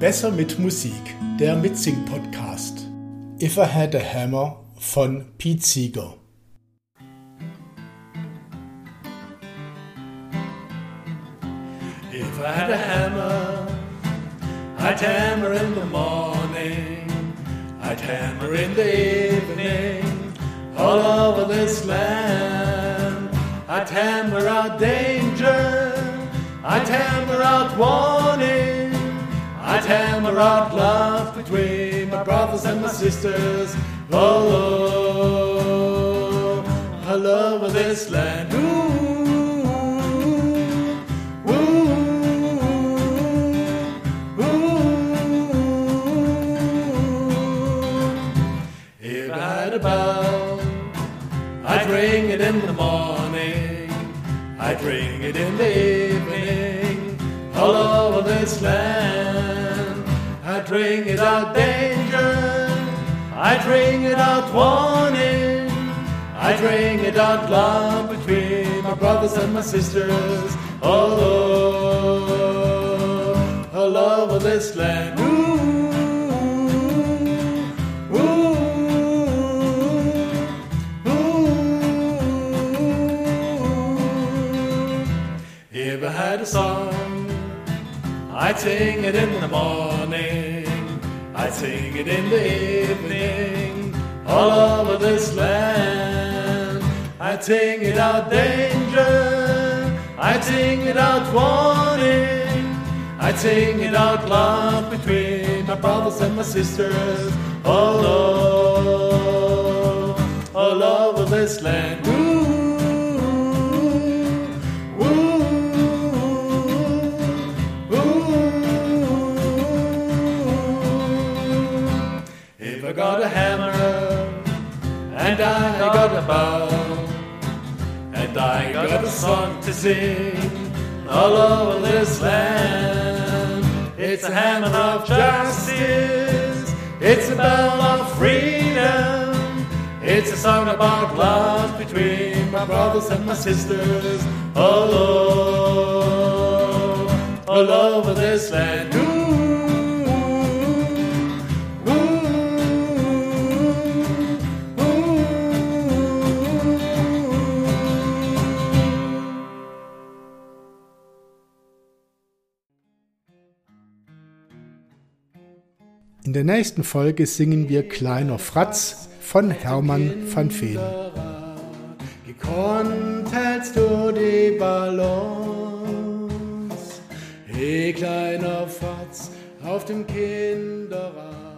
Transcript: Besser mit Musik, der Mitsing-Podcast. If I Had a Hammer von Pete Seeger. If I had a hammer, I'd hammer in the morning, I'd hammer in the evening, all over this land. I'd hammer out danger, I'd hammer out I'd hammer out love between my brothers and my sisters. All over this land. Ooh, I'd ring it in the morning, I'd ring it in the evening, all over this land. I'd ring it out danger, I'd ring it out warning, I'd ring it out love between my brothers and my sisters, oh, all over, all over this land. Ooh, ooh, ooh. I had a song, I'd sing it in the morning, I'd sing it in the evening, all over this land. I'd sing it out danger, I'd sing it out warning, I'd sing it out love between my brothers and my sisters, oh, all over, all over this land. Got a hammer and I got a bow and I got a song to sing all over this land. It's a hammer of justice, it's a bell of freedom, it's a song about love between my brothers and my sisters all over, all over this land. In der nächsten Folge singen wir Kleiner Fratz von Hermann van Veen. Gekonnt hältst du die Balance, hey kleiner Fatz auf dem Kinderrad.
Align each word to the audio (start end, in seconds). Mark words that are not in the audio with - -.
Besser 0.00 0.32
mit 0.32 0.58
Musik, 0.58 1.14
der 1.38 1.54
Mitsing-Podcast. 1.54 2.88
If 3.38 3.56
I 3.56 3.64
Had 3.64 3.94
a 3.94 4.00
Hammer 4.00 4.56
von 4.76 5.24
Pete 5.38 5.62
Seeger. 5.62 6.14
If 12.12 12.40
I 12.40 12.52
had 12.52 12.70
a 12.70 12.76
hammer, 12.76 13.66
I'd 14.78 15.00
hammer 15.00 15.52
in 15.52 15.74
the 15.76 15.86
morning, 15.86 17.08
I'd 17.80 18.00
hammer 18.00 18.52
in 18.54 18.74
the 18.74 19.36
evening, 19.36 20.32
all 20.76 20.98
over 20.98 21.44
this 21.44 21.84
land. 21.84 23.30
I'd 23.68 23.88
hammer 23.88 24.46
out 24.48 24.80
danger, 24.80 25.92
I'd 26.64 26.88
hammer 26.88 27.42
out 27.42 27.78
I'd 27.78 28.13
hammer 29.84 30.38
out 30.38 30.74
love 30.74 31.36
between 31.36 32.10
my 32.10 32.22
brothers 32.22 32.64
and 32.64 32.80
my 32.82 32.88
sisters. 32.88 33.74
All 34.12 34.48
over 37.26 37.68
this 37.68 38.10
land. 38.10 38.52
Ooh, 38.54 38.84
I'd 51.66 51.90
ring 51.90 52.30
it 52.30 52.40
in 52.40 52.60
the 52.64 52.72
morning, 52.72 53.90
I'd 54.58 54.80
ring 54.82 55.22
it 55.22 55.36
in 55.36 55.56
the 55.58 56.14
evening, 56.14 57.18
all 57.54 57.74
over 57.74 58.22
this 58.22 58.62
land. 58.62 59.03
I'd 60.74 60.80
ring 60.80 61.06
it 61.06 61.20
out 61.20 61.54
danger, 61.54 62.68
I'd 63.32 63.64
ring 63.64 64.02
it 64.02 64.18
out 64.18 64.52
warning, 64.52 65.70
I'd 66.34 66.58
ring 66.58 66.98
it 66.98 67.16
out 67.16 67.48
love 67.48 68.10
between 68.10 68.82
my 68.82 68.94
brothers 68.94 69.34
and 69.34 69.54
my 69.54 69.60
sisters, 69.60 70.10
oh, 70.82 70.90
all 70.90 72.28
over, 72.32 73.78
all 73.78 73.96
over 73.96 74.40
this 74.40 74.74
land. 74.74 75.20
Ooh, 75.20 75.24
ooh, 78.16 78.56
ooh. 85.78 86.04
I 86.04 86.10
had 86.10 86.40
a 86.40 86.46
song, 86.46 87.30
I'd 88.32 88.58
sing 88.58 89.04
it 89.04 89.14
in 89.14 89.40
the 89.40 89.46
morning, 89.46 90.53
I'd 91.44 91.52
sing 91.52 91.94
it 91.94 92.08
in 92.08 92.30
the 92.30 92.90
evening, 92.90 93.94
all 94.26 94.50
over 94.50 94.96
this 94.96 95.34
land. 95.34 96.82
I'd 97.20 97.44
sing 97.44 97.82
it 97.82 97.98
out 97.98 98.30
danger, 98.30 99.94
I'd 100.16 100.42
sing 100.42 100.80
it 100.86 100.96
out 100.96 101.26
warning, 101.34 102.74
I'd 103.20 103.36
sing 103.36 103.80
it 103.80 103.94
out 103.94 104.26
love 104.26 104.90
between 104.90 105.66
my 105.66 105.74
brothers 105.74 106.18
and 106.22 106.34
my 106.34 106.44
sisters, 106.44 107.34
oh, 107.66 107.70
all 107.70 108.06
over, 110.06 110.58
all 110.58 110.82
over 110.82 111.26
this 111.26 111.60
land. 111.60 112.03
Got 123.04 123.20
a 123.20 123.28
hammer 123.28 123.70
and 125.24 125.38
I 125.38 125.78
got 125.78 126.10
a 126.22 126.22
bow 126.26 126.68
and 128.14 128.34
I 128.38 128.72
got 128.72 129.04
a 129.04 129.10
song 129.10 129.60
to 129.64 129.72
sing 129.74 130.72
all 131.06 131.34
over 131.36 131.86
this 131.86 132.22
land. 132.22 133.62
It's 133.98 134.24
a 134.24 134.32
hammer 134.32 134.68
of 134.68 135.06
justice, 135.06 136.74
it's 136.98 137.28
a 137.28 137.36
bell 137.36 137.82
of 137.92 138.00
freedom, 138.16 139.66
it's 140.02 140.32
a 140.32 140.38
song 140.38 140.68
about 140.68 141.14
love 141.18 141.76
between 141.78 142.50
my 142.50 142.64
brothers 142.64 143.10
and 143.10 143.26
my 143.26 143.34
sisters 143.34 144.22
all 144.56 144.90
over, 145.04 146.32
all 147.52 147.70
over 147.70 148.14
this 148.14 148.50
land. 148.50 149.13
In 166.26 166.32
der 166.32 166.42
nächsten 166.42 166.84
Folge 166.84 167.26
singen 167.26 167.68
wir 167.68 167.86
Kleiner 167.86 168.38
Fratz 168.38 169.10
von 169.20 169.50
Hermann 169.50 170.10
van 170.34 170.50
Veen. 170.50 170.80
Gekonnt 172.26 173.30
hältst 173.30 173.76
du 173.76 174.10
die 174.10 174.56
Balance, 174.58 176.32
hey 177.44 177.92
kleiner 177.92 178.66
Fatz 178.66 179.32
auf 179.66 179.84
dem 179.84 180.06
Kinderrad. 180.06 181.53